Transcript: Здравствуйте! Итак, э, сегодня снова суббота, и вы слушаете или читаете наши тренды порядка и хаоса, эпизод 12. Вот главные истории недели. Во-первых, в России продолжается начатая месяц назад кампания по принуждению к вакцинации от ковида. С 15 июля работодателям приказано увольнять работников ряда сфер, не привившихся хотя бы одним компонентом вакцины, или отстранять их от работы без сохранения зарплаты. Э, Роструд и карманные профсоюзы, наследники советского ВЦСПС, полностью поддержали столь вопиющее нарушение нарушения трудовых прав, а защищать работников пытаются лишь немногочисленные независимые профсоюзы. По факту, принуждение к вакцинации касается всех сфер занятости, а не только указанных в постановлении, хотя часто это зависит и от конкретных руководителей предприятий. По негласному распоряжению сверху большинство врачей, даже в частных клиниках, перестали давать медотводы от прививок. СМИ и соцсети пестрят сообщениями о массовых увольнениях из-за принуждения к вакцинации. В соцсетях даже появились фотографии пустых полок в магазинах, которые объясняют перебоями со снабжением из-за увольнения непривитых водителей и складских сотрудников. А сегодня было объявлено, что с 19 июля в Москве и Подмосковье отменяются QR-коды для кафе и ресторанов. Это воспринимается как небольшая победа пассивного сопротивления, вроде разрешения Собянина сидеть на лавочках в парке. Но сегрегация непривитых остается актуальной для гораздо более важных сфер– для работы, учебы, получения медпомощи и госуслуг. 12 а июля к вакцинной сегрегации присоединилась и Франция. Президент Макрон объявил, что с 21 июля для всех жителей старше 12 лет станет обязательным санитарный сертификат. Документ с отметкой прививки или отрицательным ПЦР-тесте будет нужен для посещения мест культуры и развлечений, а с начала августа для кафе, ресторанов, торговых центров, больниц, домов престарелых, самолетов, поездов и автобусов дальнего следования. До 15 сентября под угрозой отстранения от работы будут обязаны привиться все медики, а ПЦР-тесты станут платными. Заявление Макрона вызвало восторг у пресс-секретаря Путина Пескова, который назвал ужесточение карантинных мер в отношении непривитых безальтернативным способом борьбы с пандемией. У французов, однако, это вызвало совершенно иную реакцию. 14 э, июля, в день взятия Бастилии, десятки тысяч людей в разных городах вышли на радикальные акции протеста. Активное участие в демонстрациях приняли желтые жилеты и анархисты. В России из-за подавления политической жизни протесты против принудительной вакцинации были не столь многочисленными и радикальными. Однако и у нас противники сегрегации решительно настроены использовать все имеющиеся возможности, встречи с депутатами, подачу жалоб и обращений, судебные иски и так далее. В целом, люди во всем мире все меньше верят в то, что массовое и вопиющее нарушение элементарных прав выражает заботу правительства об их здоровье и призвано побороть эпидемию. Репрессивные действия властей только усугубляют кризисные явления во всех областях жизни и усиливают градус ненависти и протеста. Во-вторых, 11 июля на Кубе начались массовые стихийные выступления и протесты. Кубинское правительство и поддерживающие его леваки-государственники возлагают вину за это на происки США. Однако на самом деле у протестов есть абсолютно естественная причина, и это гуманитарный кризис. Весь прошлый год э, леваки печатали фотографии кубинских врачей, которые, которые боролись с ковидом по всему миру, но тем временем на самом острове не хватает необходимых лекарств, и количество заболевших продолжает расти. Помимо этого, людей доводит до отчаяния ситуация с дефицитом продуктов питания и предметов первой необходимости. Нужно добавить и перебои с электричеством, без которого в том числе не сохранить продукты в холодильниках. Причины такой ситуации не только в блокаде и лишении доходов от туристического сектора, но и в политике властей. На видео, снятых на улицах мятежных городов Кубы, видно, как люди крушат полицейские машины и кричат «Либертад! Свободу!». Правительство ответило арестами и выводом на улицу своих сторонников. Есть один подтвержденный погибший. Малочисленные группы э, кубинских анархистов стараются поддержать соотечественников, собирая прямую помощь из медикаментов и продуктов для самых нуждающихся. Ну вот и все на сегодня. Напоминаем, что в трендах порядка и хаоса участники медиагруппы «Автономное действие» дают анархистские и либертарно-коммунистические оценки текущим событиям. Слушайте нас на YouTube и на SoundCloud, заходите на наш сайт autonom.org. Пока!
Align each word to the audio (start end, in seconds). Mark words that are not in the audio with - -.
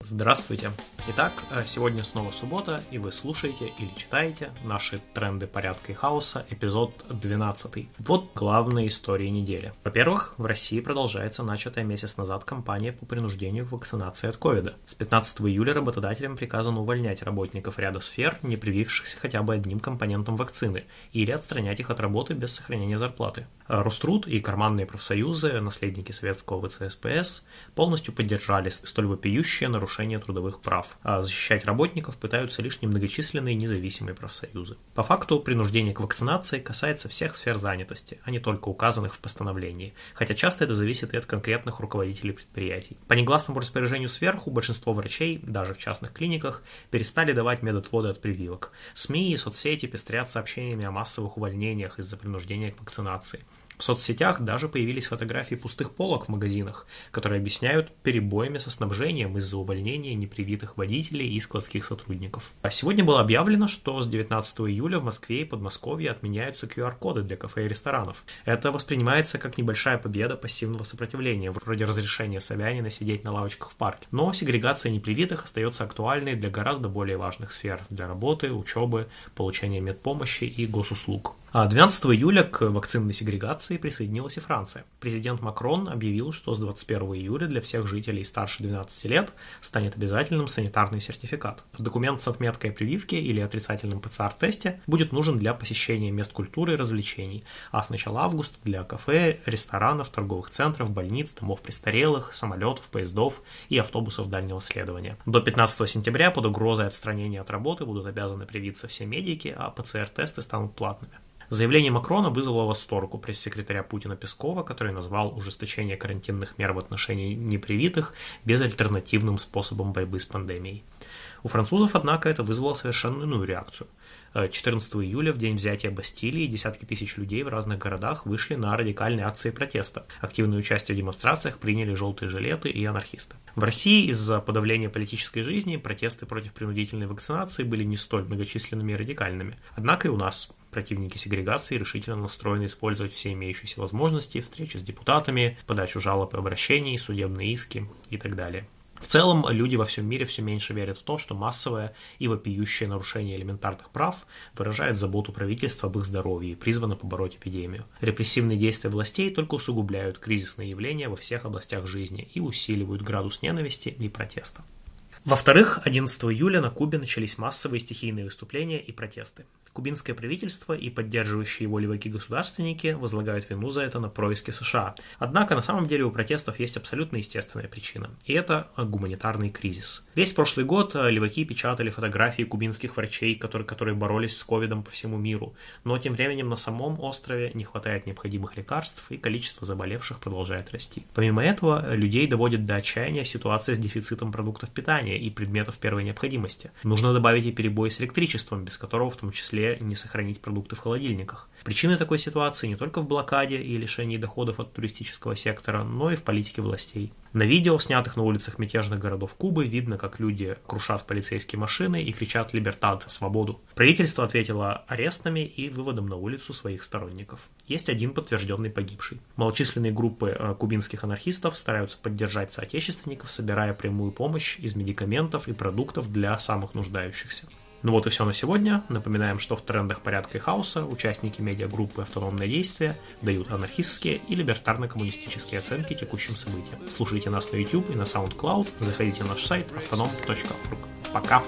Здравствуйте! 0.00 0.70
Итак, 1.08 1.32
э, 1.50 1.64
сегодня 1.66 2.04
снова 2.04 2.30
суббота, 2.30 2.80
и 2.92 2.98
вы 2.98 3.10
слушаете 3.10 3.72
или 3.78 3.90
читаете 3.96 4.52
наши 4.62 5.00
тренды 5.12 5.48
порядка 5.48 5.90
и 5.90 5.94
хаоса, 5.94 6.46
эпизод 6.50 7.04
12. 7.08 7.88
Вот 7.98 8.30
главные 8.32 8.86
истории 8.86 9.26
недели. 9.26 9.72
Во-первых, 9.82 10.34
в 10.38 10.46
России 10.46 10.80
продолжается 10.80 11.42
начатая 11.42 11.84
месяц 11.84 12.16
назад 12.16 12.44
кампания 12.44 12.92
по 12.92 13.06
принуждению 13.06 13.66
к 13.66 13.72
вакцинации 13.72 14.28
от 14.28 14.36
ковида. 14.36 14.76
С 14.86 14.94
15 14.94 15.40
июля 15.40 15.74
работодателям 15.74 16.36
приказано 16.36 16.80
увольнять 16.82 17.22
работников 17.22 17.80
ряда 17.80 17.98
сфер, 17.98 18.38
не 18.42 18.56
привившихся 18.56 19.18
хотя 19.18 19.42
бы 19.42 19.54
одним 19.54 19.80
компонентом 19.80 20.36
вакцины, 20.36 20.84
или 21.12 21.32
отстранять 21.32 21.80
их 21.80 21.90
от 21.90 21.98
работы 21.98 22.34
без 22.34 22.54
сохранения 22.54 22.98
зарплаты. 22.98 23.48
Э, 23.66 23.82
Роструд 23.82 24.28
и 24.28 24.38
карманные 24.38 24.86
профсоюзы, 24.86 25.60
наследники 25.60 26.12
советского 26.12 26.68
ВЦСПС, 26.68 27.42
полностью 27.74 28.14
поддержали 28.14 28.68
столь 28.68 29.06
вопиющее 29.06 29.68
нарушение 29.68 29.87
нарушения 29.88 30.18
трудовых 30.18 30.60
прав, 30.60 30.98
а 31.02 31.22
защищать 31.22 31.64
работников 31.64 32.16
пытаются 32.18 32.60
лишь 32.60 32.82
немногочисленные 32.82 33.54
независимые 33.54 34.14
профсоюзы. 34.14 34.76
По 34.94 35.02
факту, 35.02 35.40
принуждение 35.40 35.94
к 35.94 36.00
вакцинации 36.00 36.58
касается 36.58 37.08
всех 37.08 37.34
сфер 37.34 37.56
занятости, 37.56 38.18
а 38.24 38.30
не 38.30 38.38
только 38.38 38.68
указанных 38.68 39.14
в 39.14 39.20
постановлении, 39.20 39.94
хотя 40.12 40.34
часто 40.34 40.64
это 40.64 40.74
зависит 40.74 41.14
и 41.14 41.16
от 41.16 41.24
конкретных 41.24 41.80
руководителей 41.80 42.32
предприятий. 42.32 42.98
По 43.08 43.14
негласному 43.14 43.60
распоряжению 43.60 44.10
сверху 44.10 44.50
большинство 44.50 44.92
врачей, 44.92 45.40
даже 45.42 45.72
в 45.72 45.78
частных 45.78 46.12
клиниках, 46.12 46.62
перестали 46.90 47.32
давать 47.32 47.62
медотводы 47.62 48.10
от 48.10 48.20
прививок. 48.20 48.72
СМИ 48.92 49.32
и 49.32 49.36
соцсети 49.38 49.86
пестрят 49.86 50.28
сообщениями 50.28 50.84
о 50.84 50.90
массовых 50.90 51.38
увольнениях 51.38 51.98
из-за 51.98 52.18
принуждения 52.18 52.72
к 52.72 52.80
вакцинации. 52.80 53.40
В 53.78 53.84
соцсетях 53.84 54.40
даже 54.40 54.68
появились 54.68 55.06
фотографии 55.06 55.54
пустых 55.54 55.92
полок 55.92 56.24
в 56.24 56.28
магазинах, 56.28 56.84
которые 57.12 57.38
объясняют 57.38 57.92
перебоями 58.02 58.58
со 58.58 58.70
снабжением 58.70 59.38
из-за 59.38 59.56
увольнения 59.56 60.14
непривитых 60.14 60.76
водителей 60.76 61.28
и 61.28 61.40
складских 61.40 61.84
сотрудников. 61.84 62.52
А 62.62 62.70
сегодня 62.70 63.04
было 63.04 63.20
объявлено, 63.20 63.68
что 63.68 64.02
с 64.02 64.08
19 64.08 64.60
июля 64.62 64.98
в 64.98 65.04
Москве 65.04 65.42
и 65.42 65.44
Подмосковье 65.44 66.10
отменяются 66.10 66.66
QR-коды 66.66 67.22
для 67.22 67.36
кафе 67.36 67.66
и 67.66 67.68
ресторанов. 67.68 68.24
Это 68.44 68.72
воспринимается 68.72 69.38
как 69.38 69.56
небольшая 69.56 69.96
победа 69.96 70.36
пассивного 70.36 70.82
сопротивления, 70.82 71.52
вроде 71.52 71.84
разрешения 71.84 72.40
Собянина 72.40 72.90
сидеть 72.90 73.22
на 73.22 73.30
лавочках 73.30 73.70
в 73.70 73.76
парке. 73.76 74.08
Но 74.10 74.32
сегрегация 74.32 74.90
непривитых 74.90 75.44
остается 75.44 75.84
актуальной 75.84 76.34
для 76.34 76.50
гораздо 76.50 76.88
более 76.88 77.16
важных 77.16 77.52
сфер– 77.52 77.80
для 77.90 78.08
работы, 78.08 78.52
учебы, 78.52 79.06
получения 79.36 79.80
медпомощи 79.80 80.44
и 80.44 80.66
госуслуг. 80.66 81.37
12 81.52 82.04
а 82.04 82.08
июля 82.08 82.42
к 82.42 82.60
вакцинной 82.60 83.14
сегрегации 83.14 83.78
присоединилась 83.78 84.36
и 84.36 84.40
Франция. 84.40 84.84
Президент 85.00 85.40
Макрон 85.40 85.88
объявил, 85.88 86.32
что 86.32 86.52
с 86.52 86.58
21 86.58 87.14
июля 87.14 87.46
для 87.46 87.62
всех 87.62 87.86
жителей 87.86 88.22
старше 88.24 88.62
12 88.62 89.04
лет 89.06 89.32
станет 89.62 89.96
обязательным 89.96 90.46
санитарный 90.46 91.00
сертификат. 91.00 91.64
Документ 91.78 92.20
с 92.20 92.28
отметкой 92.28 92.70
прививки 92.70 93.14
или 93.14 93.40
отрицательным 93.40 94.00
ПЦР-тесте 94.00 94.82
будет 94.86 95.12
нужен 95.12 95.38
для 95.38 95.54
посещения 95.54 96.10
мест 96.10 96.32
культуры 96.32 96.74
и 96.74 96.76
развлечений, 96.76 97.44
а 97.72 97.82
с 97.82 97.88
начала 97.88 98.24
августа 98.24 98.58
для 98.64 98.84
кафе, 98.84 99.40
ресторанов, 99.46 100.10
торговых 100.10 100.50
центров, 100.50 100.90
больниц, 100.90 101.32
домов 101.32 101.62
престарелых, 101.62 102.34
самолетов, 102.34 102.88
поездов 102.88 103.40
и 103.70 103.78
автобусов 103.78 104.28
дальнего 104.28 104.60
следования. 104.60 105.16
До 105.24 105.40
15 105.40 105.88
сентября 105.88 106.30
под 106.30 106.44
угрозой 106.44 106.86
отстранения 106.88 107.40
от 107.40 107.50
работы 107.50 107.86
будут 107.86 108.06
обязаны 108.06 108.44
привиться 108.44 108.86
все 108.86 109.06
медики, 109.06 109.54
а 109.56 109.70
ПЦР-тесты 109.70 110.42
станут 110.42 110.74
платными. 110.74 111.14
Заявление 111.50 111.90
Макрона 111.90 112.28
вызвало 112.28 112.66
восторг 112.66 113.14
у 113.14 113.18
пресс-секретаря 113.18 113.82
Путина 113.82 114.16
Пескова, 114.16 114.62
который 114.62 114.92
назвал 114.92 115.34
ужесточение 115.34 115.96
карантинных 115.96 116.58
мер 116.58 116.72
в 116.72 116.78
отношении 116.78 117.32
непривитых 117.32 118.12
безальтернативным 118.44 119.38
способом 119.38 119.94
борьбы 119.94 120.20
с 120.20 120.26
пандемией. 120.26 120.84
У 121.42 121.48
французов, 121.48 121.94
однако, 121.94 122.28
это 122.28 122.42
вызвало 122.42 122.74
совершенно 122.74 123.22
иную 123.22 123.44
реакцию. 123.44 123.88
14 124.34 124.94
э, 124.94 124.98
июля, 124.98 125.32
в 125.32 125.38
день 125.38 125.56
взятия 125.56 125.90
Бастилии, 125.90 126.46
десятки 126.46 126.84
тысяч 126.84 127.16
людей 127.16 127.42
в 127.42 127.48
разных 127.48 127.78
городах 127.78 128.26
вышли 128.26 128.54
на 128.54 128.76
радикальные 128.76 129.24
акции 129.24 129.50
протеста. 129.50 130.04
Активное 130.20 130.58
участие 130.58 130.94
в 130.96 130.98
демонстрациях 130.98 131.58
приняли 131.58 131.94
желтые 131.94 132.28
жилеты 132.28 132.68
и 132.68 132.84
анархисты. 132.84 133.36
В 133.54 133.64
России 133.64 134.08
из-за 134.10 134.40
подавления 134.40 134.90
политической 134.90 135.42
жизни 135.42 135.76
протесты 135.76 136.26
против 136.26 136.52
принудительной 136.52 137.06
вакцинации 137.06 137.62
были 137.62 137.84
не 137.84 137.96
столь 137.96 138.24
многочисленными 138.24 138.92
и 138.92 138.96
радикальными. 138.96 139.56
Однако 139.76 140.08
и 140.08 140.10
у 140.10 140.16
нас 140.16 140.54
противники 140.70 141.18
сегрегации 141.18 141.78
решительно 141.78 142.16
настроены 142.16 142.66
использовать 142.66 143.12
все 143.12 143.32
имеющиеся 143.32 143.80
возможности, 143.80 144.40
встречи 144.40 144.76
с 144.76 144.82
депутатами, 144.82 145.58
подачу 145.66 146.00
жалоб 146.00 146.34
и 146.34 146.38
обращений, 146.38 146.98
судебные 146.98 147.52
иски 147.52 147.88
и 148.10 148.18
так 148.18 148.36
далее. 148.36 148.66
В 149.00 149.06
целом, 149.06 149.46
люди 149.48 149.76
во 149.76 149.84
всем 149.84 150.08
мире 150.08 150.24
все 150.24 150.42
меньше 150.42 150.74
верят 150.74 150.98
в 150.98 151.02
то, 151.04 151.18
что 151.18 151.34
массовое 151.34 151.94
и 152.18 152.26
вопиющее 152.26 152.88
нарушение 152.88 153.36
элементарных 153.36 153.90
прав 153.90 154.26
выражает 154.54 154.98
заботу 154.98 155.32
правительства 155.32 155.88
об 155.88 155.98
их 155.98 156.04
здоровье 156.04 156.52
и 156.52 156.56
призвано 156.56 156.96
побороть 156.96 157.36
эпидемию. 157.36 157.84
Репрессивные 158.00 158.58
действия 158.58 158.90
властей 158.90 159.30
только 159.30 159.54
усугубляют 159.54 160.18
кризисные 160.18 160.70
явления 160.70 161.08
во 161.08 161.16
всех 161.16 161.44
областях 161.44 161.86
жизни 161.86 162.28
и 162.34 162.40
усиливают 162.40 163.02
градус 163.02 163.40
ненависти 163.42 163.90
и 163.90 164.08
протеста. 164.08 164.62
Во-вторых, 165.24 165.80
11 165.84 166.24
июля 166.24 166.60
на 166.60 166.70
Кубе 166.70 166.98
начались 166.98 167.38
массовые 167.38 167.80
стихийные 167.80 168.24
выступления 168.24 168.80
и 168.80 168.92
протесты. 168.92 169.44
Кубинское 169.78 170.16
правительство 170.16 170.72
и 170.72 170.90
поддерживающие 170.90 171.68
его 171.68 171.78
леваки-государственники 171.78 172.96
возлагают 172.98 173.48
вину 173.48 173.70
за 173.70 173.82
это 173.82 174.00
на 174.00 174.08
происки 174.08 174.50
США. 174.50 174.96
Однако 175.20 175.54
на 175.54 175.62
самом 175.62 175.86
деле 175.86 176.02
у 176.02 176.10
протестов 176.10 176.58
есть 176.58 176.76
абсолютно 176.76 177.18
естественная 177.18 177.68
причина, 177.68 178.10
и 178.24 178.32
это 178.32 178.66
гуманитарный 178.76 179.50
кризис. 179.50 180.04
Весь 180.16 180.32
прошлый 180.32 180.66
год 180.66 180.96
э, 180.96 181.10
леваки 181.12 181.44
печатали 181.44 181.90
фотографии 181.90 182.42
кубинских 182.42 182.96
врачей, 182.96 183.36
которые, 183.36 183.68
которые 183.68 183.94
боролись 183.94 184.36
с 184.36 184.42
ковидом 184.42 184.82
по 184.82 184.90
всему 184.90 185.16
миру, 185.16 185.54
но 185.84 185.96
тем 185.98 186.14
временем 186.14 186.48
на 186.48 186.56
самом 186.56 186.98
острове 186.98 187.52
не 187.54 187.62
хватает 187.62 188.04
необходимых 188.06 188.56
лекарств, 188.56 189.08
и 189.10 189.16
количество 189.16 189.64
заболевших 189.64 190.18
продолжает 190.18 190.72
расти. 190.72 191.04
Помимо 191.14 191.44
этого, 191.44 191.94
людей 191.94 192.26
доводит 192.26 192.66
до 192.66 192.76
отчаяния 192.76 193.24
ситуация 193.24 193.76
с 193.76 193.78
дефицитом 193.78 194.32
продуктов 194.32 194.70
питания 194.70 195.17
и 195.18 195.30
предметов 195.30 195.78
первой 195.78 196.04
необходимости. 196.04 196.70
Нужно 196.82 197.12
добавить 197.12 197.46
и 197.46 197.52
перебои 197.52 197.88
с 197.88 198.00
электричеством, 198.00 198.64
без 198.64 198.76
которого 198.76 199.10
в 199.10 199.16
том 199.16 199.32
числе 199.32 199.78
не 199.80 199.94
сохранить 199.94 200.40
продукты 200.40 200.76
в 200.76 200.80
холодильниках. 200.80 201.48
Причины 201.64 201.96
такой 201.96 202.18
ситуации 202.18 202.68
не 202.68 202.76
только 202.76 203.00
в 203.00 203.06
блокаде 203.06 203.58
и 203.58 203.76
лишении 203.76 204.16
доходов 204.16 204.60
от 204.60 204.72
туристического 204.72 205.36
сектора, 205.36 205.84
но 205.84 206.10
и 206.10 206.16
в 206.16 206.22
политике 206.22 206.62
властей. 206.62 207.12
На 207.34 207.42
видео, 207.42 207.78
снятых 207.78 208.16
на 208.16 208.22
улицах 208.22 208.58
мятежных 208.58 209.00
городов 209.00 209.34
Кубы, 209.34 209.66
видно, 209.66 209.98
как 209.98 210.18
люди 210.18 210.56
крушат 210.66 211.06
полицейские 211.06 211.60
машины 211.60 212.02
и 212.02 212.12
кричат 212.12 212.54
«Либертад! 212.54 213.04
Свободу!». 213.06 213.60
Правительство 213.74 214.24
ответило 214.24 214.84
арестами 214.88 215.40
и 215.40 215.68
выводом 215.68 216.08
на 216.08 216.16
улицу 216.16 216.52
своих 216.52 216.82
сторонников. 216.82 217.50
Есть 217.66 217.90
один 217.90 218.12
подтвержденный 218.12 218.70
погибший. 218.70 219.20
Малочисленные 219.36 219.92
группы 219.92 220.34
э, 220.38 220.54
кубинских 220.54 221.04
анархистов 221.04 221.58
стараются 221.58 221.98
поддержать 221.98 222.52
соотечественников, 222.52 223.30
собирая 223.30 223.74
прямую 223.74 224.12
помощь 224.12 224.58
из 224.58 224.74
медикаментов 224.74 225.48
и 225.48 225.52
продуктов 225.52 226.10
для 226.10 226.38
самых 226.38 226.74
нуждающихся. 226.74 227.46
Ну 227.82 227.92
вот 227.92 228.06
и 228.06 228.10
все 228.10 228.24
на 228.24 228.32
сегодня. 228.32 228.82
Напоминаем, 228.88 229.38
что 229.38 229.56
в 229.56 229.62
трендах 229.62 230.00
порядка 230.00 230.38
и 230.38 230.40
хаоса 230.40 230.84
участники 230.84 231.40
медиагруппы 231.40 232.02
«Автономное 232.02 232.48
действие» 232.48 232.96
дают 233.22 233.52
анархистские 233.52 234.20
и 234.28 234.34
либертарно-коммунистические 234.34 235.58
оценки 235.58 235.94
текущим 235.94 236.36
событиям. 236.36 236.88
Слушайте 236.88 237.30
нас 237.30 237.52
на 237.52 237.56
YouTube 237.56 237.90
и 237.90 237.94
на 237.94 238.02
SoundCloud, 238.02 238.68
заходите 238.80 239.22
на 239.22 239.30
наш 239.30 239.44
сайт 239.44 239.70
autonom.org. 239.70 240.78
Пока! 241.12 241.42